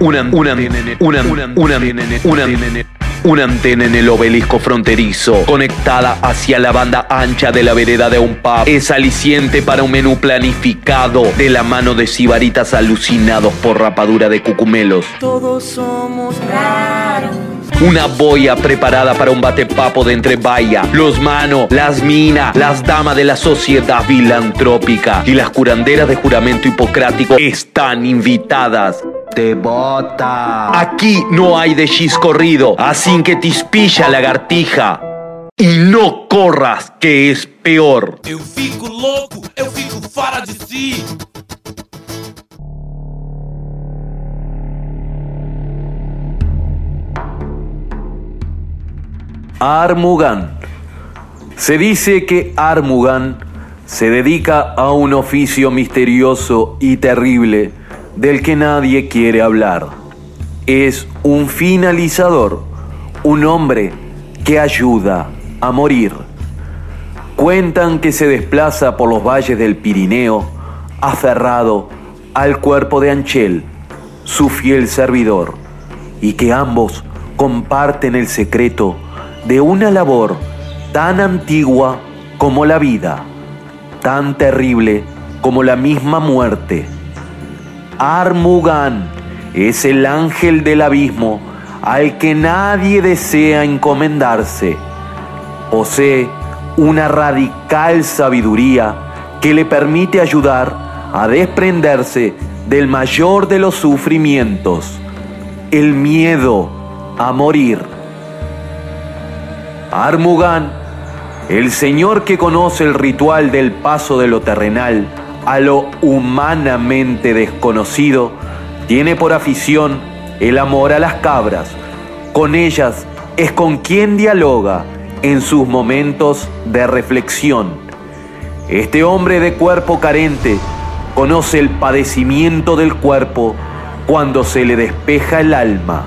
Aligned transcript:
una, 0.00 0.22
una, 0.22 0.54
una, 1.00 1.22
una, 1.22 2.46
una, 3.24 3.44
antena 3.44 3.84
en 3.86 3.94
el 3.94 4.08
obelisco 4.08 4.58
fronterizo, 4.58 5.44
conectada 5.46 6.18
hacia 6.22 6.58
la 6.58 6.72
banda 6.72 7.06
ancha 7.08 7.50
de 7.52 7.62
la 7.62 7.74
vereda 7.74 8.10
de 8.10 8.18
un 8.18 8.36
pub, 8.36 8.64
es 8.66 8.90
aliciente 8.90 9.62
para 9.62 9.82
un 9.82 9.90
menú 9.90 10.18
planificado 10.18 11.24
de 11.36 11.50
la 11.50 11.62
mano 11.62 11.94
de 11.94 12.06
sibaritas 12.06 12.74
alucinados 12.74 13.52
por 13.54 13.80
rapadura 13.80 14.28
de 14.28 14.42
cucumelos. 14.42 15.06
Todos 15.18 15.64
somos 15.64 16.36
raros. 16.50 17.36
Una 17.80 18.06
boya 18.06 18.56
preparada 18.56 19.12
para 19.14 19.30
un 19.30 19.40
batepapo 19.42 20.02
de 20.02 20.14
entrebaya. 20.14 20.84
Los 20.92 21.20
manos, 21.20 21.66
las 21.70 22.02
minas, 22.02 22.56
las 22.56 22.82
damas 22.82 23.16
de 23.16 23.24
la 23.24 23.36
sociedad 23.36 24.02
filantrópica 24.02 25.22
y 25.26 25.32
las 25.32 25.50
curanderas 25.50 26.08
de 26.08 26.14
juramento 26.14 26.68
hipocrático 26.68 27.36
están 27.38 28.06
invitadas. 28.06 29.04
Devota. 29.36 30.70
Aquí 30.80 31.22
no 31.30 31.58
hay 31.58 31.74
de 31.74 31.86
chis 31.86 32.16
corrido, 32.16 32.74
así 32.78 33.22
que 33.22 33.36
te 33.36 33.48
ispilla 33.48 34.08
lagartija. 34.08 34.98
Y 35.58 35.76
no 35.76 36.26
corras, 36.26 36.90
que 36.98 37.30
es 37.30 37.46
peor. 37.46 38.18
Eu 38.24 38.38
fico 38.38 38.88
louco, 38.88 39.42
eu 39.54 39.70
fico 39.70 40.00
fora 40.08 40.40
de 40.40 40.54
si. 40.54 41.04
Armugan. 49.60 50.58
Se 51.56 51.76
dice 51.76 52.24
que 52.24 52.54
Armugan 52.56 53.36
se 53.84 54.08
dedica 54.08 54.72
a 54.78 54.92
un 54.92 55.12
oficio 55.12 55.70
misterioso 55.70 56.78
y 56.80 56.96
terrible 56.96 57.85
del 58.16 58.42
que 58.42 58.56
nadie 58.56 59.08
quiere 59.08 59.42
hablar. 59.42 59.88
Es 60.66 61.06
un 61.22 61.48
finalizador, 61.48 62.64
un 63.22 63.44
hombre 63.44 63.92
que 64.44 64.58
ayuda 64.58 65.28
a 65.60 65.70
morir. 65.70 66.12
Cuentan 67.36 67.98
que 68.00 68.12
se 68.12 68.26
desplaza 68.26 68.96
por 68.96 69.10
los 69.10 69.22
valles 69.22 69.58
del 69.58 69.76
Pirineo 69.76 70.44
aferrado 71.00 71.90
al 72.32 72.60
cuerpo 72.60 73.00
de 73.00 73.10
Anchel, 73.10 73.64
su 74.24 74.48
fiel 74.48 74.88
servidor, 74.88 75.54
y 76.20 76.32
que 76.32 76.52
ambos 76.52 77.04
comparten 77.36 78.14
el 78.14 78.28
secreto 78.28 78.96
de 79.46 79.60
una 79.60 79.90
labor 79.90 80.36
tan 80.92 81.20
antigua 81.20 81.98
como 82.38 82.64
la 82.64 82.78
vida, 82.78 83.22
tan 84.00 84.38
terrible 84.38 85.04
como 85.42 85.62
la 85.62 85.76
misma 85.76 86.18
muerte. 86.18 86.95
Armugan 87.98 89.08
es 89.54 89.86
el 89.86 90.04
ángel 90.04 90.62
del 90.64 90.82
abismo 90.82 91.40
al 91.80 92.18
que 92.18 92.34
nadie 92.34 93.00
desea 93.00 93.64
encomendarse. 93.64 94.76
Posee 95.70 96.28
una 96.76 97.08
radical 97.08 98.04
sabiduría 98.04 98.94
que 99.40 99.54
le 99.54 99.64
permite 99.64 100.20
ayudar 100.20 100.74
a 101.14 101.26
desprenderse 101.26 102.34
del 102.68 102.86
mayor 102.86 103.48
de 103.48 103.60
los 103.60 103.76
sufrimientos, 103.76 104.98
el 105.70 105.94
miedo 105.94 106.68
a 107.18 107.32
morir. 107.32 107.80
Armugan, 109.90 110.70
el 111.48 111.70
señor 111.70 112.24
que 112.24 112.36
conoce 112.36 112.84
el 112.84 112.92
ritual 112.92 113.50
del 113.50 113.72
paso 113.72 114.18
de 114.18 114.26
lo 114.26 114.40
terrenal 114.40 115.06
a 115.46 115.60
lo 115.60 115.86
humanamente 116.02 117.32
desconocido, 117.32 118.32
tiene 118.88 119.14
por 119.14 119.32
afición 119.32 120.00
el 120.40 120.58
amor 120.58 120.92
a 120.92 120.98
las 120.98 121.14
cabras. 121.14 121.70
Con 122.32 122.54
ellas 122.54 123.06
es 123.36 123.52
con 123.52 123.78
quien 123.78 124.16
dialoga 124.16 124.84
en 125.22 125.40
sus 125.40 125.66
momentos 125.66 126.48
de 126.66 126.86
reflexión. 126.86 127.74
Este 128.68 129.04
hombre 129.04 129.38
de 129.38 129.54
cuerpo 129.54 130.00
carente 130.00 130.58
conoce 131.14 131.60
el 131.60 131.70
padecimiento 131.70 132.74
del 132.74 132.94
cuerpo 132.94 133.54
cuando 134.06 134.42
se 134.42 134.64
le 134.64 134.74
despeja 134.74 135.40
el 135.40 135.54
alma. 135.54 136.06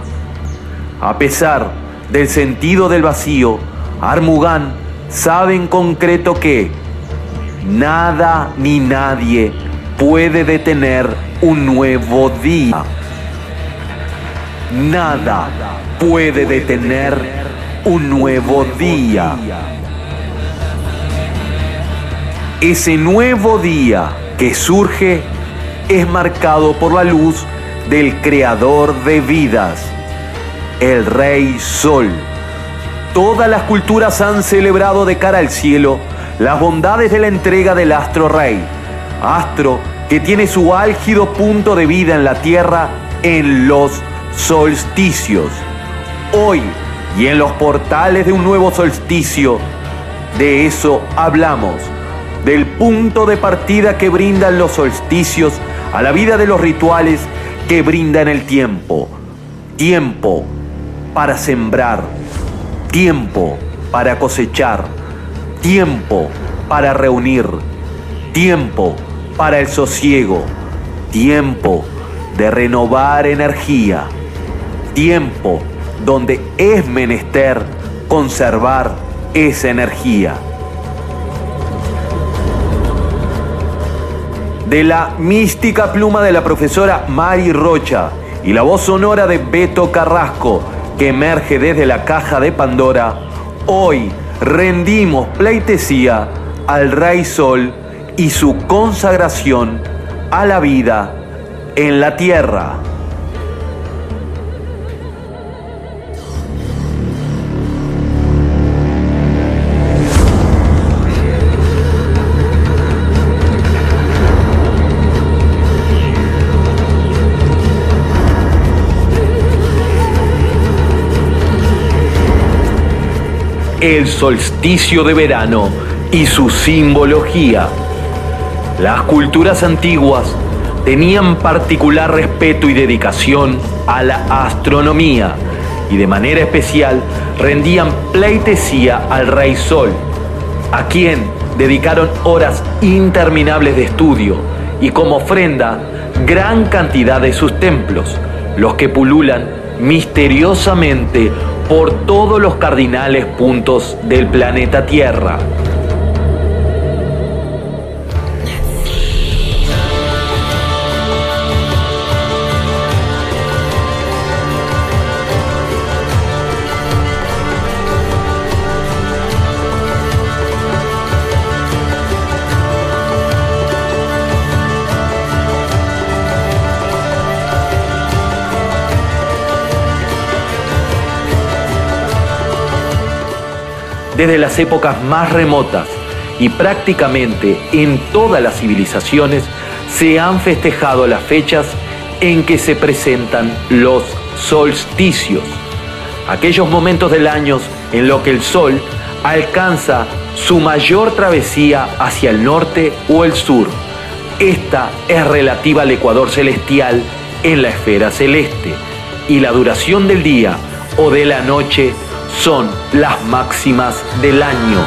A 1.00 1.18
pesar 1.18 1.72
del 2.12 2.28
sentido 2.28 2.90
del 2.90 3.04
vacío, 3.04 3.58
Armugán 4.02 4.74
sabe 5.08 5.56
en 5.56 5.68
concreto 5.68 6.34
que 6.34 6.72
nada 7.66 8.52
ni 8.58 8.80
nadie 8.80 9.52
puede 9.98 10.44
detener 10.44 11.08
un 11.42 11.66
nuevo 11.66 12.30
día. 12.30 12.84
Nada 14.74 15.48
puede 16.00 16.46
detener 16.46 17.18
un 17.86 18.10
nuevo 18.10 18.66
día. 18.78 19.36
Ese 22.62 22.98
nuevo 22.98 23.58
día 23.58 24.10
que 24.38 24.54
surge 24.54 25.22
es 25.88 26.08
marcado 26.08 26.74
por 26.74 26.94
la 26.94 27.04
luz 27.04 27.46
del 27.90 28.22
creador 28.22 28.94
de 29.04 29.22
vidas, 29.22 29.84
el 30.80 31.06
Rey 31.06 31.58
Sol. 31.60 32.10
Todas 33.14 33.50
las 33.50 33.64
culturas 33.64 34.22
han 34.22 34.44
celebrado 34.44 35.06
de 35.06 35.18
cara 35.18 35.40
al 35.40 35.50
cielo 35.50 36.00
las 36.40 36.58
bondades 36.58 37.12
de 37.12 37.20
la 37.20 37.28
entrega 37.28 37.76
del 37.76 37.92
astro 37.92 38.30
rey, 38.30 38.64
astro 39.22 39.80
que 40.08 40.22
tiene 40.22 40.48
su 40.48 40.74
álgido 40.74 41.34
punto 41.34 41.76
de 41.76 41.86
vida 41.86 42.16
en 42.16 42.24
la 42.24 42.36
Tierra 42.36 42.90
en 43.24 43.68
los 43.68 43.92
solsticios. 44.36 45.52
Hoy 46.32 46.62
y 47.18 47.28
en 47.28 47.38
los 47.40 47.52
portales 47.54 48.26
de 48.26 48.32
un 48.32 48.46
nuevo 48.46 48.72
solsticio, 48.72 49.60
de 50.38 50.66
eso 50.66 51.02
hablamos, 51.18 51.76
del 52.46 52.66
punto 52.66 53.26
de 53.26 53.36
partida 53.36 53.98
que 53.98 54.08
brindan 54.08 54.58
los 54.58 54.72
solsticios 54.72 55.54
a 55.94 56.02
la 56.02 56.14
vida 56.14 56.38
de 56.38 56.48
los 56.48 56.62
rituales 56.62 57.20
que 57.68 57.82
brindan 57.82 58.30
el 58.30 58.46
tiempo. 58.46 59.10
Tiempo 59.76 60.46
para 61.14 61.38
sembrar, 61.38 62.02
tiempo 62.92 63.58
para 63.92 64.18
cosechar, 64.18 64.99
tiempo 65.62 66.30
para 66.68 66.94
reunir, 66.94 67.46
tiempo 68.32 68.96
para 69.38 69.60
el 69.60 69.68
sosiego, 69.68 70.44
tiempo 71.12 71.86
de 72.38 72.52
renovar 72.52 73.28
energía, 73.28 74.06
tiempo 74.94 75.62
donde 76.06 76.40
es 76.58 76.88
menester 76.88 77.62
conservar 78.08 78.92
esa 79.34 79.70
energía. 79.70 80.36
De 84.68 84.84
la 84.84 85.16
mística 85.18 85.92
pluma 85.92 86.22
de 86.22 86.32
la 86.32 86.44
profesora 86.44 87.06
Mari 87.08 87.52
Rocha 87.52 88.12
y 88.44 88.54
la 88.54 88.62
voz 88.62 88.82
sonora 88.82 89.26
de 89.26 89.40
Beto 89.40 89.92
Carrasco 89.92 90.62
que 90.98 91.08
emerge 91.08 91.60
desde 91.60 91.86
la 91.86 92.04
caja 92.06 92.40
de 92.40 92.52
Pandora, 92.52 93.20
hoy 93.66 94.12
rendimos 94.42 95.28
pleitesía 95.38 96.28
al 96.68 96.92
Rey 96.92 97.26
Sol 97.26 97.74
y 98.18 98.30
su 98.30 98.56
consagración 98.68 99.82
a 100.32 100.46
la 100.46 100.60
vida 100.60 101.14
en 101.76 102.00
la 102.00 102.16
tierra. 102.16 102.89
El 123.82 124.08
solsticio 124.08 125.04
de 125.04 125.14
verano 125.14 125.70
y 126.12 126.26
su 126.26 126.50
simbología. 126.50 127.68
Las 128.80 129.04
culturas 129.04 129.64
antiguas 129.64 130.36
tenían 130.84 131.38
particular 131.38 132.14
respeto 132.14 132.70
y 132.70 132.74
dedicación 132.74 133.58
a 133.88 134.04
la 134.04 134.46
astronomía 134.46 135.36
y 135.90 135.96
de 135.96 136.08
manera 136.08 136.42
especial 136.42 137.02
rendían 137.40 137.90
pleitesía 138.12 139.08
al 139.10 139.28
rey 139.28 139.56
Sol, 139.56 139.92
a 140.74 140.88
quien 140.88 141.24
dedicaron 141.58 142.10
horas 142.26 142.62
interminables 142.82 143.78
de 143.78 143.86
estudio 143.86 144.36
y 144.82 144.90
como 144.90 145.18
ofrenda 145.18 145.80
gran 146.26 146.66
cantidad 146.66 147.22
de 147.22 147.32
sus 147.32 147.58
templos, 147.60 148.18
los 148.58 148.74
que 148.74 148.90
pululan 148.90 149.48
misteriosamente 149.80 151.32
por 151.70 152.08
todos 152.08 152.42
los 152.42 152.56
cardinales 152.56 153.26
puntos 153.26 153.96
del 154.02 154.26
planeta 154.26 154.88
Tierra. 154.88 155.38
Desde 184.20 184.38
las 184.38 184.60
épocas 184.60 185.02
más 185.02 185.32
remotas 185.32 185.88
y 186.40 186.50
prácticamente 186.50 187.58
en 187.72 187.98
todas 188.12 188.44
las 188.44 188.60
civilizaciones 188.60 189.46
se 189.90 190.20
han 190.20 190.42
festejado 190.42 191.08
las 191.08 191.24
fechas 191.24 191.66
en 192.20 192.44
que 192.44 192.58
se 192.58 192.76
presentan 192.76 193.50
los 193.70 194.04
solsticios, 194.36 195.44
aquellos 196.28 196.70
momentos 196.70 197.10
del 197.12 197.28
año 197.28 197.62
en 197.94 198.10
los 198.10 198.22
que 198.22 198.32
el 198.32 198.42
Sol 198.42 198.82
alcanza 199.24 200.06
su 200.36 200.60
mayor 200.60 201.16
travesía 201.16 201.88
hacia 201.98 202.32
el 202.32 202.44
norte 202.44 202.92
o 203.08 203.24
el 203.24 203.32
sur. 203.32 203.70
Esta 204.38 204.90
es 205.08 205.26
relativa 205.26 205.84
al 205.84 205.92
ecuador 205.92 206.30
celestial 206.30 207.02
en 207.44 207.62
la 207.62 207.70
esfera 207.70 208.12
celeste 208.12 208.74
y 209.30 209.40
la 209.40 209.52
duración 209.52 210.10
del 210.10 210.24
día 210.24 210.58
o 210.98 211.10
de 211.10 211.24
la 211.24 211.40
noche 211.40 211.94
son 212.38 212.70
las 212.94 213.24
máximas 213.26 214.04
del 214.22 214.42
año. 214.42 214.80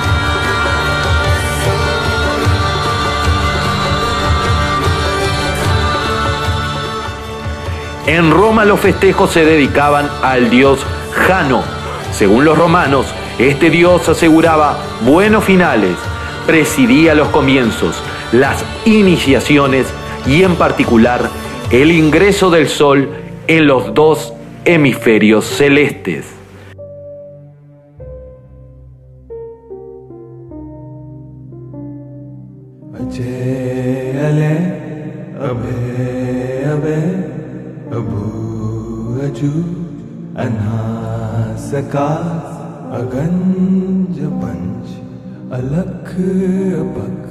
En 8.06 8.30
Roma 8.30 8.64
los 8.64 8.80
festejos 8.80 9.30
se 9.30 9.44
dedicaban 9.44 10.08
al 10.22 10.50
dios 10.50 10.80
Jano. 11.12 11.62
Según 12.12 12.44
los 12.44 12.58
romanos, 12.58 13.06
este 13.38 13.70
dios 13.70 14.08
aseguraba 14.08 14.76
buenos 15.02 15.44
finales, 15.44 15.96
presidía 16.46 17.14
los 17.14 17.28
comienzos, 17.28 17.96
las 18.32 18.64
iniciaciones 18.84 19.86
y 20.26 20.42
en 20.42 20.56
particular 20.56 21.30
el 21.70 21.92
ingreso 21.92 22.50
del 22.50 22.68
sol 22.68 23.08
en 23.46 23.66
los 23.66 23.94
dos 23.94 24.34
hemisferios 24.64 25.44
celestes. 25.44 26.41
अगंज 42.98 44.18
पंच 44.18 44.86
अलख 45.52 46.08
अपक 46.80 47.22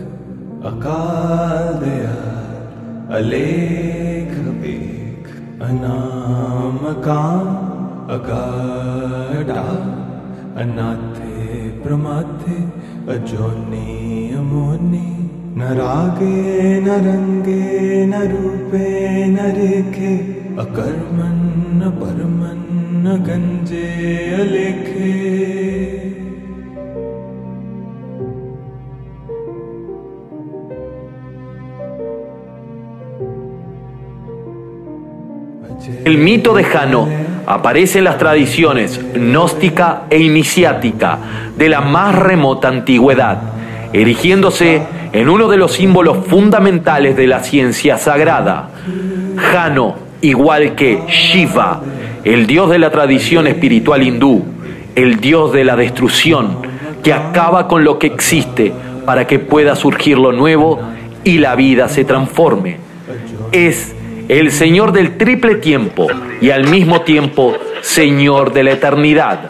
अकाल 0.66 1.80
दया 1.86 2.31
अलेख 3.18 4.34
बेख, 4.62 5.28
अनाम 5.62 6.78
काम, 6.78 7.48
अगाडा, 8.16 9.63
अनाथे 10.62 11.69
प्रमाथे, 11.69 12.56
अजोनी 13.16 14.34
अमोनी, 14.34 15.08
न 15.58 15.62
रागे, 15.62 16.81
न 16.81 16.88
रंगे, 16.88 18.06
न 18.06 18.13
रूपे, 18.13 18.88
न 19.28 19.38
रेखे, 19.38 20.16
अकर्मन 20.60 21.42
न 21.74 21.90
परमन 21.90 22.70
न 23.00 23.17
गंजे 23.26 23.87
अलेखे 24.40 25.14
El 36.05 36.19
mito 36.19 36.55
de 36.55 36.64
Jano 36.64 37.08
aparece 37.46 37.99
en 37.99 38.05
las 38.05 38.19
tradiciones 38.19 39.00
gnóstica 39.14 40.05
e 40.08 40.19
iniciática 40.19 41.19
de 41.56 41.69
la 41.69 41.81
más 41.81 42.14
remota 42.14 42.69
antigüedad, 42.69 43.38
erigiéndose 43.93 44.82
en 45.12 45.28
uno 45.28 45.49
de 45.49 45.56
los 45.56 45.73
símbolos 45.73 46.26
fundamentales 46.26 47.17
de 47.17 47.26
la 47.26 47.43
ciencia 47.43 47.99
sagrada. 47.99 48.70
Jano, 49.37 49.96
igual 50.20 50.75
que 50.75 51.02
Shiva, 51.08 51.81
el 52.23 52.47
dios 52.47 52.69
de 52.69 52.79
la 52.79 52.91
tradición 52.91 53.47
espiritual 53.47 54.03
hindú, 54.03 54.44
el 54.95 55.19
dios 55.19 55.51
de 55.53 55.63
la 55.63 55.75
destrucción, 55.75 56.57
que 57.03 57.13
acaba 57.13 57.68
con 57.68 57.83
lo 57.83 57.97
que 57.97 58.07
existe 58.07 58.71
para 59.06 59.25
que 59.25 59.39
pueda 59.39 59.75
surgir 59.75 60.18
lo 60.18 60.31
nuevo 60.31 60.79
y 61.23 61.39
la 61.39 61.56
vida 61.56 61.89
se 61.89 62.06
transforme. 62.06 62.77
Es 63.51 63.94
el 64.27 64.51
Señor 64.51 64.91
del 64.91 65.18
triple 65.18 65.56
tiempo 65.56 66.07
y 66.39 66.51
al 66.51 66.68
mismo 66.68 67.01
tiempo 67.01 67.56
Señor 67.81 68.53
de 68.53 68.63
la 68.63 68.71
eternidad. 68.71 69.50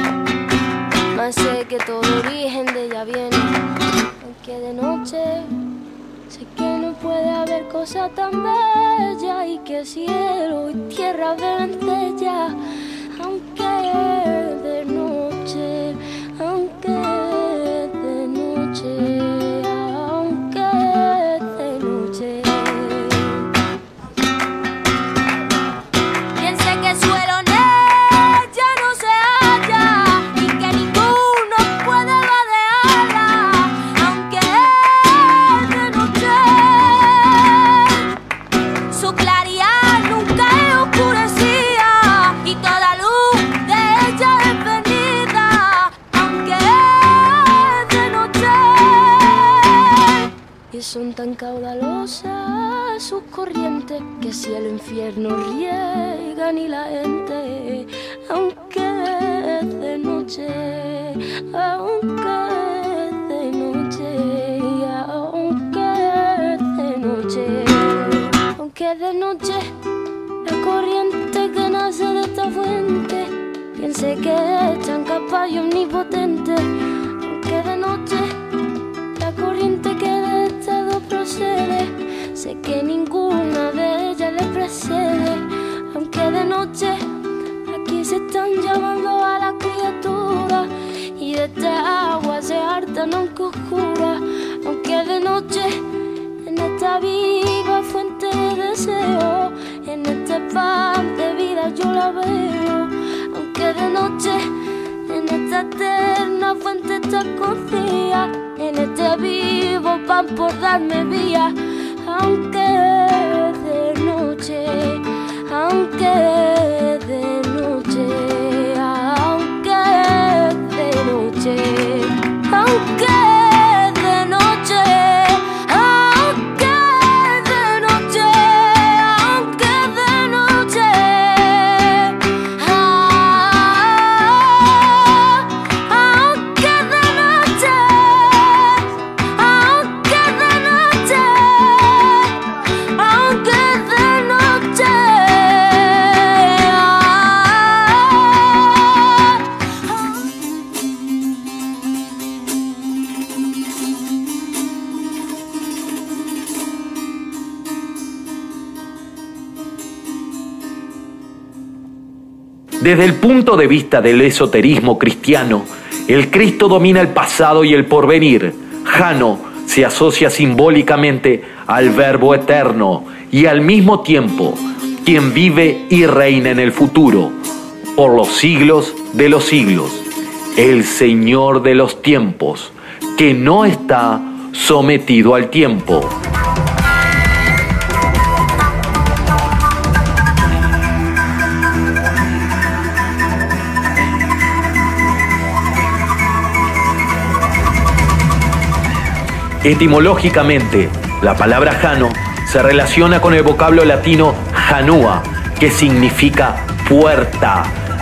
también. 8.21 8.60
infierno. 54.91 55.30
están 88.31 88.61
llamando 88.61 89.09
a 89.25 89.39
la 89.39 89.53
criatura 89.57 90.65
y 91.19 91.33
de 91.33 91.43
esta 91.43 92.13
agua 92.13 92.41
se 92.41 92.55
harta 92.55 93.05
nunca 93.05 93.43
oscura, 93.43 94.21
aunque 94.65 95.03
de 95.03 95.19
noche 95.19 95.61
en 96.47 96.57
esta 96.57 96.99
viva 96.99 97.83
fuente 97.83 98.27
de 98.27 98.69
deseo, 98.69 99.51
en 99.85 100.05
este 100.05 100.39
pan 100.53 101.17
de 101.17 101.33
vida 101.33 101.73
yo 101.75 101.91
la 101.91 102.11
veo, 102.11 102.87
aunque 103.35 103.73
de 103.73 103.89
noche 103.89 104.33
en 105.09 105.23
esta 105.27 105.61
eterna 105.63 106.55
fuente 106.55 107.01
está 107.03 107.25
confía, 107.37 108.31
en 108.57 108.77
este 108.77 109.17
vivo 109.17 109.99
pan 110.07 110.27
por 110.37 110.57
darme 110.61 111.03
vía, 111.03 111.53
aunque 112.07 112.69
de 113.65 113.93
noche, 114.05 114.65
aunque 115.51 116.60
Desde 162.81 163.05
el 163.05 163.13
punto 163.13 163.55
de 163.55 163.67
vista 163.67 164.01
del 164.01 164.21
esoterismo 164.21 164.97
cristiano, 164.97 165.63
el 166.07 166.31
Cristo 166.31 166.67
domina 166.67 166.99
el 166.99 167.09
pasado 167.09 167.63
y 167.63 167.75
el 167.75 167.85
porvenir. 167.85 168.55
Jano 168.83 169.37
se 169.67 169.85
asocia 169.85 170.31
simbólicamente 170.31 171.43
al 171.67 171.91
Verbo 171.91 172.33
eterno 172.33 173.05
y 173.31 173.45
al 173.45 173.61
mismo 173.61 174.01
tiempo 174.01 174.55
quien 175.05 175.31
vive 175.31 175.85
y 175.89 176.07
reina 176.07 176.49
en 176.49 176.59
el 176.59 176.71
futuro, 176.71 177.31
por 177.95 178.15
los 178.15 178.29
siglos 178.29 178.95
de 179.13 179.29
los 179.29 179.45
siglos, 179.45 179.91
el 180.57 180.83
Señor 180.83 181.61
de 181.61 181.75
los 181.75 182.01
tiempos, 182.01 182.71
que 183.15 183.35
no 183.35 183.63
está 183.63 184.21
sometido 184.53 185.35
al 185.35 185.51
tiempo. 185.51 186.01
Etimológicamente, 199.63 200.89
la 201.21 201.35
palabra 201.35 201.73
Jano 201.73 202.09
se 202.47 202.63
relaciona 202.63 203.21
con 203.21 203.35
el 203.35 203.43
vocablo 203.43 203.85
latino 203.85 204.33
Janúa, 204.55 205.21
que 205.59 205.69
significa 205.69 206.55
puerta, 206.89 207.61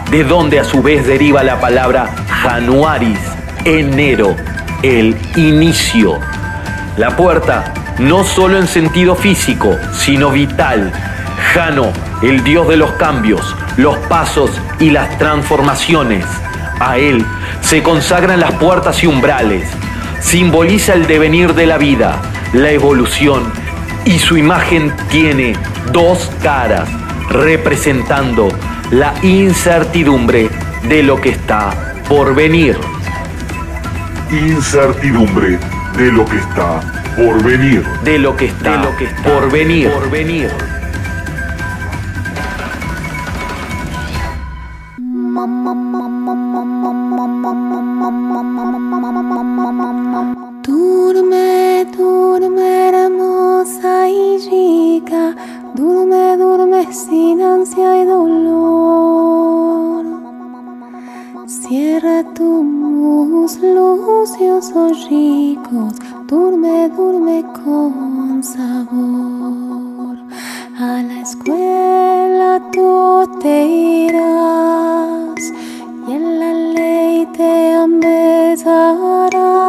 de 0.10 0.24
donde 0.24 0.62
a 0.62 0.63
su 0.63 0.82
vez 0.82 1.06
deriva 1.06 1.44
la 1.44 1.60
palabra 1.60 2.16
Januaris, 2.44 3.20
enero, 3.66 4.38
el 4.84 5.18
inicio. 5.36 6.18
La 6.96 7.18
puerta, 7.18 7.74
no 8.00 8.24
solo 8.24 8.58
en 8.58 8.68
sentido 8.68 9.16
físico, 9.16 9.75
sino 9.92 10.32
vital. 10.32 10.94
Jano, 11.54 11.92
el 12.22 12.42
dios 12.46 12.70
de 12.70 12.78
los 12.78 12.92
cambios, 12.92 13.54
los 13.75 13.98
pasos 14.08 14.51
y 14.80 14.92
las 14.92 15.18
transformaciones. 15.18 16.25
A 16.80 16.98
él 16.98 17.25
se 17.60 17.84
consagran 17.84 18.39
las 18.39 18.54
puertas 18.54 19.04
y 19.04 19.08
umbrales, 19.08 19.70
simboliza 20.22 20.94
el 20.94 21.08
devenir 21.08 21.54
de 21.54 21.66
la 21.66 21.78
vida, 21.78 22.22
la 22.54 22.72
evolución, 22.72 23.44
y 24.06 24.20
su 24.20 24.38
imagen 24.38 24.94
tiene 25.10 25.54
dos 25.92 26.32
caras, 26.42 26.90
representando 27.30 28.50
la 28.92 29.14
incertidumbre 29.22 30.50
de 30.84 31.04
lo 31.04 31.20
que 31.22 31.30
está 31.30 31.94
por 32.08 32.34
venir. 32.34 32.78
Incertidumbre 34.32 35.60
de 35.98 36.12
lo 36.12 36.26
que 36.26 36.38
está 36.38 36.80
por 37.16 37.44
venir. 37.44 37.84
De 38.04 38.18
lo 38.18 38.36
que 38.36 38.46
está, 38.46 38.84
lo 38.84 38.96
que 38.96 39.06
por 39.24 39.52
venir. 39.52 39.92
Por 39.92 40.10
venir. 40.10 40.79
durme 66.96 67.43
con 67.63 68.43
sabor. 68.43 70.17
A 70.77 71.01
la 71.03 71.22
escuela 71.22 72.62
tú 72.72 73.27
te 73.41 73.65
irás 74.08 75.43
y 76.08 76.12
en 76.12 76.39
la 76.39 76.53
ley 76.53 77.25
te 77.38 77.74
amedarás. 77.74 79.69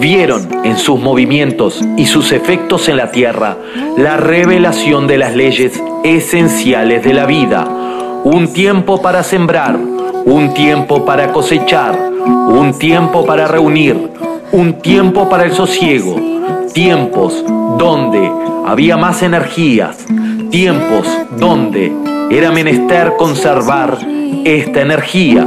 vieron 0.00 0.48
en 0.64 0.76
sus 0.76 0.98
movimientos 1.00 1.80
y 1.96 2.06
sus 2.06 2.32
efectos 2.32 2.88
en 2.88 2.96
la 2.96 3.10
tierra 3.10 3.56
la 3.96 4.16
revelación 4.16 5.06
de 5.06 5.18
las 5.18 5.34
leyes 5.34 5.80
esenciales 6.02 7.04
de 7.04 7.14
la 7.14 7.26
vida. 7.26 7.66
Un 8.24 8.52
tiempo 8.52 9.00
para 9.02 9.22
sembrar, 9.22 9.76
un 9.76 10.54
tiempo 10.54 11.04
para 11.04 11.32
cosechar, 11.32 11.98
un 12.26 12.78
tiempo 12.78 13.24
para 13.26 13.46
reunir, 13.46 14.10
un 14.52 14.80
tiempo 14.80 15.28
para 15.28 15.44
el 15.44 15.52
sosiego, 15.52 16.16
tiempos 16.72 17.44
donde 17.78 18.30
había 18.66 18.96
más 18.96 19.22
energías, 19.22 19.98
tiempos 20.50 21.06
donde 21.38 21.92
era 22.30 22.50
menester 22.50 23.14
conservar 23.18 23.98
esta 24.44 24.80
energía. 24.80 25.46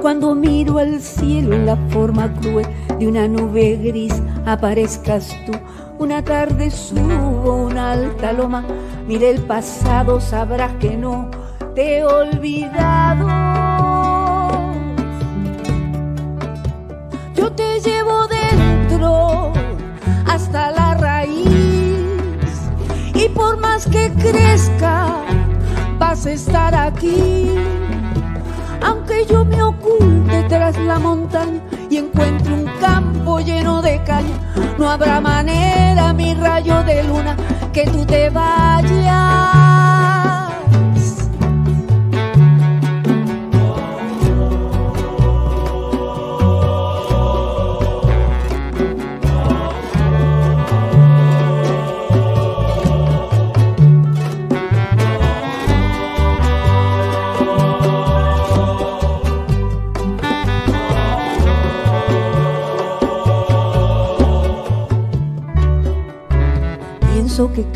cuando 0.00 0.34
miro 0.34 0.78
al 0.78 1.00
cielo 1.00 1.54
en 1.54 1.66
la 1.66 1.76
forma 1.90 2.32
cruel 2.34 2.66
de 2.98 3.06
una 3.06 3.28
nube 3.28 3.76
gris, 3.76 4.14
aparezcas 4.44 5.34
tú. 5.44 5.52
Una 5.98 6.22
tarde 6.22 6.70
subo 6.70 7.64
una 7.66 7.92
alta 7.92 8.32
loma, 8.32 8.64
mire 9.06 9.30
el 9.30 9.40
pasado, 9.42 10.20
sabrás 10.20 10.72
que 10.74 10.96
no 10.96 11.30
te 11.74 11.98
he 11.98 12.04
olvidado. 12.04 13.26
Yo 17.34 17.52
te 17.52 17.80
llevo 17.80 18.26
dentro 18.28 19.52
hasta 20.26 20.70
la 20.70 20.94
raíz 20.94 21.48
y 23.14 23.28
por 23.30 23.58
más 23.58 23.86
que 23.86 24.10
crezca 24.12 25.22
vas 25.98 26.26
a 26.26 26.32
estar 26.32 26.74
aquí. 26.74 27.75
Aunque 28.82 29.26
yo 29.26 29.44
me 29.44 29.62
oculte 29.62 30.44
tras 30.48 30.76
la 30.78 30.98
montaña 30.98 31.60
y 31.90 31.98
encuentre 31.98 32.52
un 32.52 32.66
campo 32.80 33.40
lleno 33.40 33.82
de 33.82 34.02
caña, 34.04 34.36
no 34.78 34.88
habrá 34.88 35.20
manera, 35.20 36.12
mi 36.12 36.34
rayo 36.34 36.82
de 36.84 37.02
luna, 37.04 37.36
que 37.72 37.84
tú 37.86 38.04
te 38.04 38.30
vayas. 38.30 40.05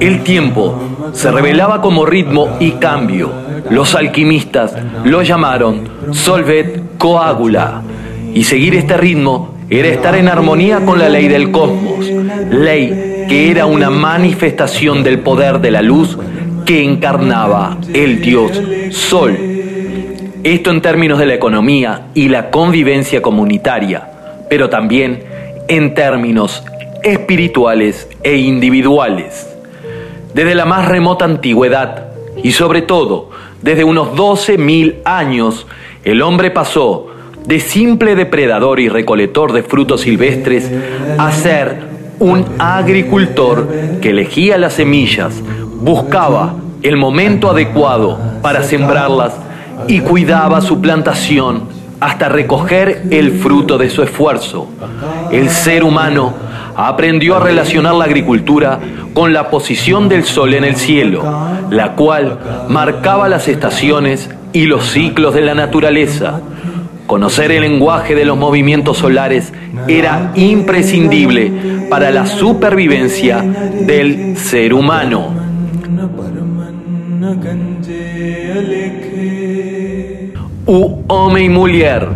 El 0.00 0.22
tiempo 0.22 0.78
se 1.12 1.30
revelaba 1.30 1.80
como 1.80 2.06
ritmo 2.06 2.56
y 2.60 2.72
cambio. 2.72 3.30
Los 3.70 3.94
alquimistas 3.94 4.74
lo 5.04 5.22
llamaron 5.22 5.88
solvet 6.12 6.98
coagula. 6.98 7.82
Y 8.34 8.44
seguir 8.44 8.74
este 8.74 8.96
ritmo 8.96 9.56
era 9.68 9.88
estar 9.88 10.14
en 10.14 10.28
armonía 10.28 10.84
con 10.84 10.98
la 10.98 11.08
ley 11.08 11.28
del 11.28 11.50
cosmos, 11.50 12.06
ley 12.50 13.26
que 13.28 13.50
era 13.50 13.66
una 13.66 13.90
manifestación 13.90 15.02
del 15.02 15.20
poder 15.20 15.60
de 15.60 15.70
la 15.70 15.82
luz 15.82 16.18
que 16.64 16.82
encarnaba 16.82 17.78
el 17.92 18.20
dios 18.20 18.60
Sol. 18.90 19.36
Esto 20.42 20.70
en 20.70 20.80
términos 20.80 21.18
de 21.18 21.26
la 21.26 21.34
economía 21.34 22.08
y 22.14 22.28
la 22.28 22.50
convivencia 22.50 23.22
comunitaria, 23.22 24.08
pero 24.48 24.68
también 24.68 25.22
en 25.68 25.94
términos 25.94 26.62
espirituales 27.02 28.08
e 28.22 28.36
individuales. 28.36 29.48
Desde 30.34 30.54
la 30.54 30.64
más 30.64 30.88
remota 30.88 31.24
antigüedad 31.24 32.06
y 32.42 32.52
sobre 32.52 32.82
todo 32.82 33.30
desde 33.60 33.84
unos 33.84 34.08
12.000 34.08 34.96
años, 35.04 35.66
el 36.04 36.22
hombre 36.22 36.50
pasó 36.50 37.08
de 37.46 37.60
simple 37.60 38.14
depredador 38.14 38.80
y 38.80 38.88
recolector 38.88 39.52
de 39.52 39.62
frutos 39.62 40.02
silvestres 40.02 40.70
a 41.18 41.32
ser 41.32 41.92
un 42.18 42.44
agricultor 42.58 43.68
que 44.00 44.10
elegía 44.10 44.56
las 44.58 44.74
semillas, 44.74 45.42
buscaba 45.82 46.54
el 46.82 46.96
momento 46.96 47.50
adecuado 47.50 48.18
para 48.40 48.62
sembrarlas 48.62 49.34
y 49.88 50.00
cuidaba 50.00 50.60
su 50.60 50.80
plantación 50.80 51.64
hasta 52.00 52.28
recoger 52.28 53.02
el 53.10 53.32
fruto 53.32 53.78
de 53.78 53.90
su 53.90 54.02
esfuerzo. 54.02 54.68
El 55.30 55.50
ser 55.50 55.84
humano 55.84 56.34
aprendió 56.76 57.36
a 57.36 57.40
relacionar 57.40 57.94
la 57.94 58.04
agricultura 58.04 58.78
con 59.12 59.32
la 59.32 59.50
posición 59.50 60.08
del 60.08 60.24
sol 60.24 60.54
en 60.54 60.64
el 60.64 60.76
cielo, 60.76 61.22
la 61.70 61.92
cual 61.92 62.38
marcaba 62.68 63.28
las 63.28 63.48
estaciones 63.48 64.30
y 64.52 64.66
los 64.66 64.84
ciclos 64.90 65.34
de 65.34 65.42
la 65.42 65.54
naturaleza. 65.54 66.40
Conocer 67.06 67.50
el 67.50 67.62
lenguaje 67.62 68.14
de 68.14 68.24
los 68.24 68.38
movimientos 68.38 68.98
solares 68.98 69.52
era 69.86 70.32
imprescindible 70.34 71.52
para 71.90 72.10
la 72.10 72.26
supervivencia 72.26 73.42
del 73.42 74.36
ser 74.36 74.72
humano. 74.72 75.41
U 80.66 81.04
hombre 81.06 81.44
y 81.44 81.48
mujer 81.48 82.08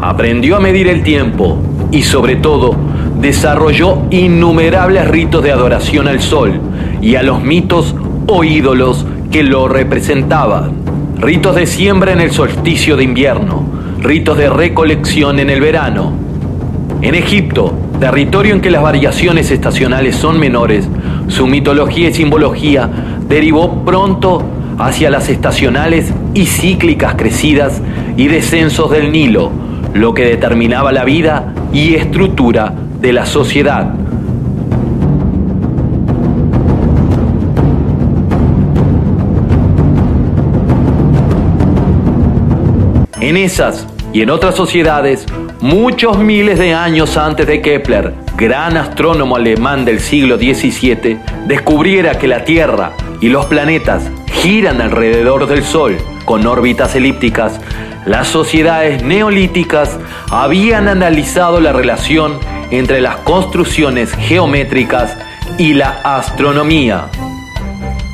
aprendió 0.00 0.56
a 0.56 0.60
medir 0.60 0.88
el 0.88 1.02
tiempo 1.02 1.58
y 1.90 2.00
sobre 2.00 2.36
todo 2.36 2.74
desarrolló 3.20 4.04
innumerables 4.10 5.08
ritos 5.08 5.42
de 5.42 5.52
adoración 5.52 6.08
al 6.08 6.22
sol 6.22 6.58
y 7.02 7.16
a 7.16 7.22
los 7.22 7.42
mitos 7.42 7.94
o 8.28 8.44
ídolos 8.44 9.04
que 9.30 9.42
lo 9.42 9.68
representaban. 9.68 10.72
Ritos 11.18 11.54
de 11.54 11.66
siembra 11.66 12.14
en 12.14 12.20
el 12.20 12.30
solsticio 12.30 12.96
de 12.96 13.04
invierno, 13.04 13.62
ritos 14.00 14.38
de 14.38 14.48
recolección 14.48 15.38
en 15.38 15.50
el 15.50 15.60
verano. 15.60 16.12
En 17.02 17.14
Egipto, 17.14 17.74
territorio 18.00 18.54
en 18.54 18.62
que 18.62 18.70
las 18.70 18.82
variaciones 18.82 19.50
estacionales 19.50 20.16
son 20.16 20.40
menores, 20.40 20.88
su 21.28 21.46
mitología 21.46 22.08
y 22.08 22.14
simbología 22.14 23.15
derivó 23.28 23.84
pronto 23.84 24.42
hacia 24.78 25.10
las 25.10 25.28
estacionales 25.28 26.12
y 26.34 26.46
cíclicas 26.46 27.14
crecidas 27.14 27.80
y 28.16 28.28
descensos 28.28 28.90
del 28.90 29.12
Nilo, 29.12 29.50
lo 29.94 30.14
que 30.14 30.24
determinaba 30.24 30.92
la 30.92 31.04
vida 31.04 31.54
y 31.72 31.94
estructura 31.94 32.74
de 33.00 33.12
la 33.12 33.26
sociedad. 33.26 33.94
En 43.20 43.36
esas 43.36 43.86
y 44.12 44.22
en 44.22 44.30
otras 44.30 44.54
sociedades, 44.54 45.26
muchos 45.60 46.18
miles 46.18 46.58
de 46.58 46.74
años 46.74 47.16
antes 47.16 47.46
de 47.46 47.60
Kepler, 47.60 48.14
gran 48.36 48.76
astrónomo 48.76 49.36
alemán 49.36 49.84
del 49.84 49.98
siglo 49.98 50.36
XVII, 50.36 51.18
descubriera 51.46 52.18
que 52.18 52.28
la 52.28 52.44
Tierra 52.44 52.92
y 53.20 53.28
los 53.28 53.46
planetas 53.46 54.10
giran 54.32 54.80
alrededor 54.80 55.46
del 55.46 55.64
Sol 55.64 55.96
con 56.24 56.46
órbitas 56.46 56.94
elípticas, 56.94 57.60
las 58.04 58.28
sociedades 58.28 59.02
neolíticas 59.02 59.98
habían 60.30 60.88
analizado 60.88 61.60
la 61.60 61.72
relación 61.72 62.38
entre 62.70 63.00
las 63.00 63.16
construcciones 63.18 64.12
geométricas 64.12 65.16
y 65.58 65.74
la 65.74 66.00
astronomía. 66.04 67.06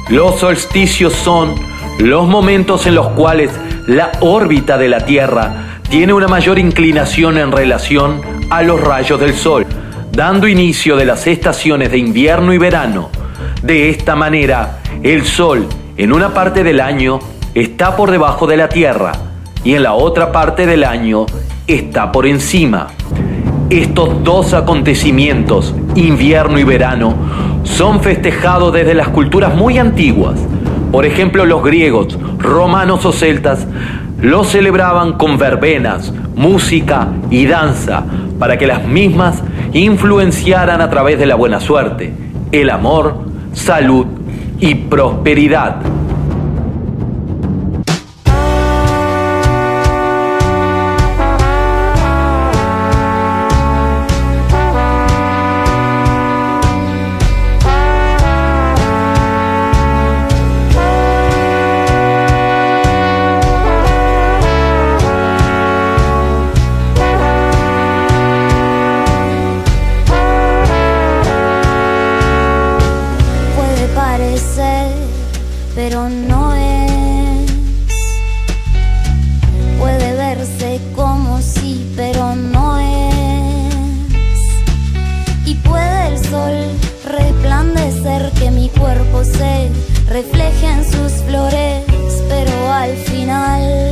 Los 0.08 0.40
solsticios 0.40 1.12
son 1.12 1.54
los 1.98 2.26
momentos 2.28 2.86
en 2.86 2.94
los 2.94 3.08
cuales 3.08 3.50
la 3.86 4.12
órbita 4.20 4.78
de 4.78 4.88
la 4.88 5.04
Tierra 5.04 5.80
tiene 5.88 6.12
una 6.12 6.28
mayor 6.28 6.58
inclinación 6.58 7.38
en 7.38 7.52
relación 7.52 8.20
a 8.50 8.62
los 8.62 8.80
rayos 8.80 9.20
del 9.20 9.34
Sol, 9.34 9.66
dando 10.10 10.48
inicio 10.48 10.96
de 10.96 11.04
las 11.04 11.26
estaciones 11.26 11.90
de 11.90 11.98
invierno 11.98 12.52
y 12.52 12.58
verano. 12.58 13.10
De 13.62 13.90
esta 13.90 14.16
manera, 14.16 14.81
el 15.02 15.24
Sol 15.24 15.66
en 15.96 16.12
una 16.12 16.32
parte 16.32 16.62
del 16.62 16.80
año 16.80 17.18
está 17.54 17.96
por 17.96 18.10
debajo 18.10 18.46
de 18.46 18.56
la 18.56 18.68
Tierra 18.68 19.12
y 19.64 19.74
en 19.74 19.82
la 19.82 19.94
otra 19.94 20.30
parte 20.30 20.64
del 20.64 20.84
año 20.84 21.26
está 21.66 22.12
por 22.12 22.26
encima. 22.26 22.88
Estos 23.68 24.22
dos 24.22 24.54
acontecimientos, 24.54 25.74
invierno 25.96 26.58
y 26.58 26.64
verano, 26.64 27.14
son 27.64 28.00
festejados 28.00 28.72
desde 28.72 28.94
las 28.94 29.08
culturas 29.08 29.54
muy 29.54 29.78
antiguas. 29.78 30.38
Por 30.92 31.04
ejemplo, 31.04 31.46
los 31.46 31.64
griegos, 31.64 32.18
romanos 32.38 33.04
o 33.04 33.12
celtas 33.12 33.66
los 34.20 34.48
celebraban 34.48 35.14
con 35.14 35.36
verbenas, 35.36 36.12
música 36.36 37.08
y 37.28 37.46
danza 37.46 38.04
para 38.38 38.56
que 38.56 38.68
las 38.68 38.86
mismas 38.86 39.42
influenciaran 39.72 40.80
a 40.80 40.90
través 40.90 41.18
de 41.18 41.26
la 41.26 41.34
buena 41.34 41.58
suerte, 41.58 42.14
el 42.52 42.70
amor, 42.70 43.24
salud 43.52 44.06
y 44.62 44.76
prosperidad. 44.76 45.82
pero 75.74 76.08
no 76.08 76.54
es. 76.54 77.50
Puede 79.78 80.12
verse 80.16 80.80
como 80.94 81.40
sí, 81.40 81.90
pero 81.96 82.34
no 82.36 82.78
es. 82.78 84.14
Y 85.46 85.54
puede 85.56 86.08
el 86.08 86.18
sol 86.18 86.54
resplandecer 87.04 88.30
que 88.38 88.50
mi 88.50 88.68
cuerpo 88.68 89.24
se 89.24 89.70
refleje 90.08 90.66
en 90.66 90.84
sus 90.84 91.12
flores, 91.24 91.84
pero 92.28 92.72
al 92.72 92.96
final. 92.96 93.91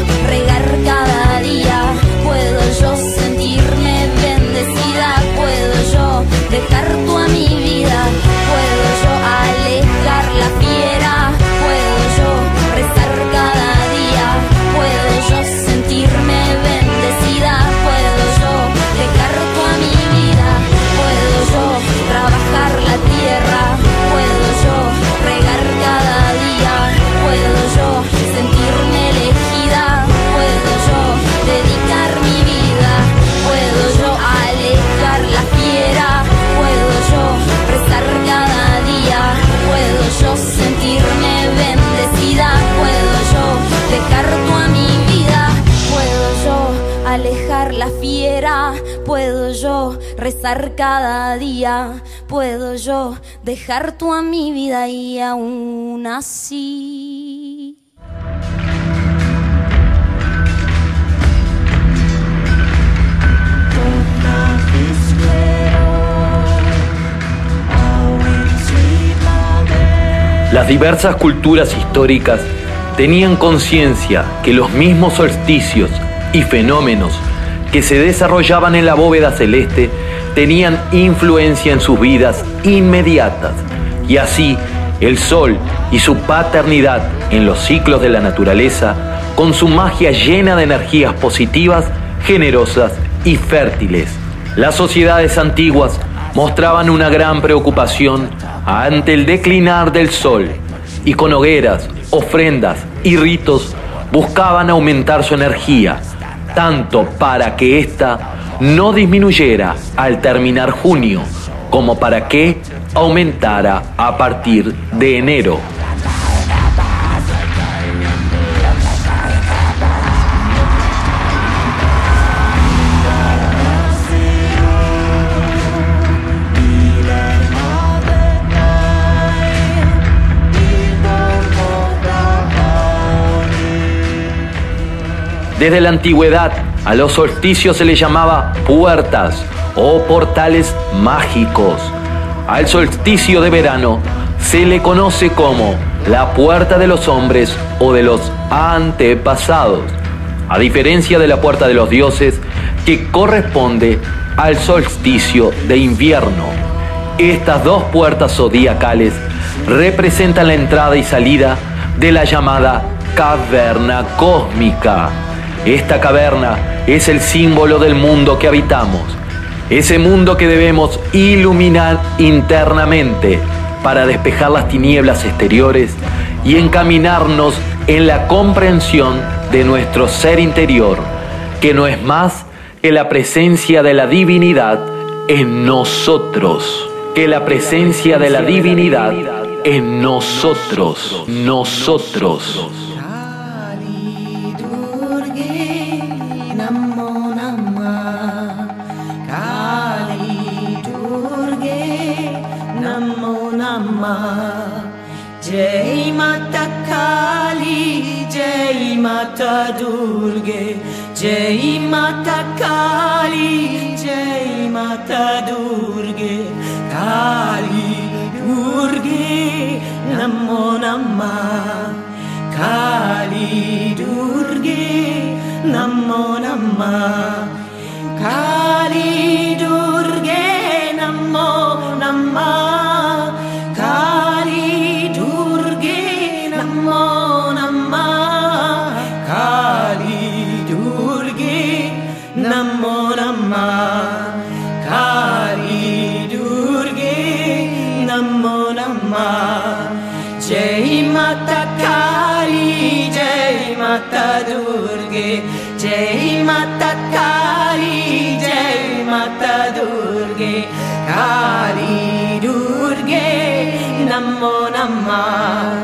De 6.51 6.57
dejar 6.57 6.90
cada 50.75 51.37
día. 51.37 52.01
Puedo 52.27 52.75
yo 52.75 53.17
dejar 53.43 53.97
tú 53.97 54.13
a 54.13 54.21
mi 54.21 54.51
vida 54.51 54.87
y 54.87 55.19
aún 55.19 56.05
así. 56.07 57.77
Las 70.51 70.67
diversas 70.67 71.15
culturas 71.15 71.75
históricas 71.77 72.41
tenían 72.97 73.37
conciencia 73.37 74.25
que 74.43 74.53
los 74.53 74.69
mismos 74.71 75.13
solsticios 75.13 75.89
y 76.33 76.43
fenómenos 76.43 77.13
que 77.71 77.81
se 77.81 77.97
desarrollaban 77.97 78.75
en 78.75 78.85
la 78.85 78.95
bóveda 78.95 79.31
celeste 79.31 79.89
tenían 80.35 80.79
influencia 80.91 81.73
en 81.73 81.81
sus 81.81 81.99
vidas 81.99 82.43
inmediatas 82.63 83.53
y 84.07 84.17
así 84.17 84.57
el 84.99 85.17
sol 85.17 85.57
y 85.91 85.99
su 85.99 86.15
paternidad 86.15 87.01
en 87.31 87.45
los 87.45 87.59
ciclos 87.59 88.01
de 88.01 88.09
la 88.09 88.19
naturaleza 88.19 88.95
con 89.35 89.53
su 89.53 89.67
magia 89.67 90.11
llena 90.11 90.55
de 90.55 90.63
energías 90.63 91.13
positivas, 91.13 91.85
generosas 92.25 92.93
y 93.25 93.35
fértiles. 93.35 94.09
Las 94.55 94.75
sociedades 94.75 95.37
antiguas 95.37 95.99
mostraban 96.35 96.89
una 96.89 97.09
gran 97.09 97.41
preocupación 97.41 98.29
ante 98.65 99.13
el 99.13 99.25
declinar 99.25 99.91
del 99.91 100.09
sol 100.09 100.49
y 101.03 101.13
con 101.13 101.33
hogueras, 101.33 101.89
ofrendas 102.11 102.77
y 103.03 103.17
ritos 103.17 103.75
buscaban 104.11 104.69
aumentar 104.69 105.23
su 105.23 105.33
energía, 105.33 106.01
tanto 106.53 107.05
para 107.17 107.55
que 107.55 107.79
ésta 107.79 108.19
no 108.61 108.93
disminuyera 108.93 109.75
al 109.97 110.21
terminar 110.21 110.69
junio, 110.69 111.23
como 111.71 111.97
para 111.97 112.27
que 112.27 112.61
aumentara 112.93 113.81
a 113.97 114.15
partir 114.19 114.71
de 114.71 115.17
enero. 115.17 115.59
Desde 135.57 135.81
la 135.81 135.89
antigüedad 135.89 136.70
a 136.85 136.95
los 136.95 137.11
solsticios 137.11 137.77
se 137.77 137.85
les 137.85 137.99
llamaba 137.99 138.53
puertas 138.65 139.43
o 139.75 140.01
portales 140.03 140.75
mágicos. 140.99 141.79
Al 142.47 142.67
solsticio 142.67 143.41
de 143.41 143.49
verano 143.51 143.99
se 144.39 144.65
le 144.65 144.81
conoce 144.81 145.29
como 145.29 145.75
la 146.09 146.33
puerta 146.33 146.79
de 146.79 146.87
los 146.87 147.07
hombres 147.07 147.55
o 147.79 147.93
de 147.93 148.01
los 148.01 148.19
antepasados, 148.49 149.83
a 150.49 150.57
diferencia 150.57 151.19
de 151.19 151.27
la 151.27 151.39
puerta 151.39 151.67
de 151.67 151.75
los 151.75 151.89
dioses 151.89 152.39
que 152.85 153.09
corresponde 153.11 153.99
al 154.35 154.57
solsticio 154.57 155.51
de 155.67 155.77
invierno. 155.77 156.45
Estas 157.19 157.63
dos 157.63 157.83
puertas 157.91 158.31
zodiacales 158.31 159.13
representan 159.67 160.47
la 160.47 160.55
entrada 160.55 160.97
y 160.97 161.03
salida 161.03 161.57
de 161.99 162.11
la 162.11 162.23
llamada 162.23 162.81
caverna 163.13 164.03
cósmica 164.17 165.11
esta 165.65 165.99
caverna 165.99 166.83
es 166.87 167.07
el 167.07 167.19
símbolo 167.19 167.77
del 167.77 167.95
mundo 167.95 168.39
que 168.39 168.47
habitamos, 168.47 169.01
ese 169.69 169.99
mundo 169.99 170.35
que 170.35 170.47
debemos 170.47 170.99
iluminar 171.13 171.99
internamente 172.17 173.39
para 173.83 174.05
despejar 174.05 174.51
las 174.51 174.67
tinieblas 174.67 175.23
exteriores 175.23 175.93
y 176.43 176.57
encaminarnos 176.57 177.53
en 177.87 178.07
la 178.07 178.27
comprensión 178.27 179.21
de 179.51 179.63
nuestro 179.63 180.07
ser 180.07 180.39
interior, 180.39 180.97
que 181.59 181.73
no 181.73 181.87
es 181.87 182.01
más 182.01 182.45
que 182.81 182.91
la 182.91 183.09
presencia 183.09 183.83
de 183.83 183.93
la 183.93 184.07
divinidad 184.07 184.79
en 185.27 185.65
nosotros, 185.65 186.89
que 187.13 187.27
la 187.27 187.45
presencia 187.45 188.17
de 188.17 188.29
la 188.29 188.41
divinidad 188.41 189.13
en 189.63 190.01
nosotros, 190.01 191.25
nosotros. 191.27 192.90
जय 205.46 206.12
माता 206.16 206.64
काली 206.88 208.02
जय 208.32 208.94
माता 209.00 209.52
दुर्गे 209.78 210.64
जय 211.20 211.78
माता 211.90 212.36
काली 212.60 213.54
जय 214.02 214.68
माता 214.72 215.24
दुर्गे 215.48 216.36
काली 216.94 217.94
दुर्गे 218.38 219.30
नमो 220.16 220.64
नमः 220.84 221.38
काली 222.58 223.94
दुर्गे 224.02 224.86
नमो 225.74 226.24
नमः 226.46 226.98
काली 228.22 229.39
mind. 265.11 265.80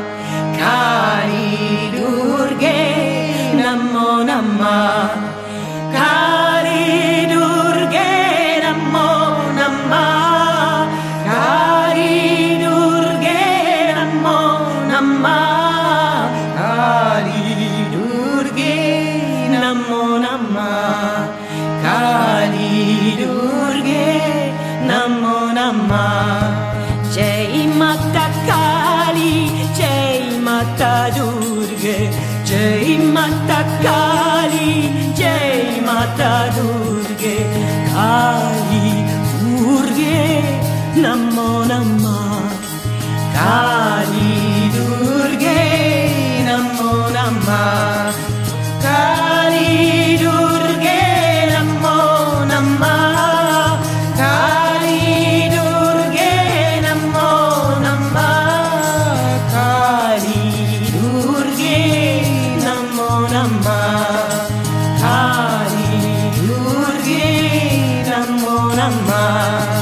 My. 68.90 69.77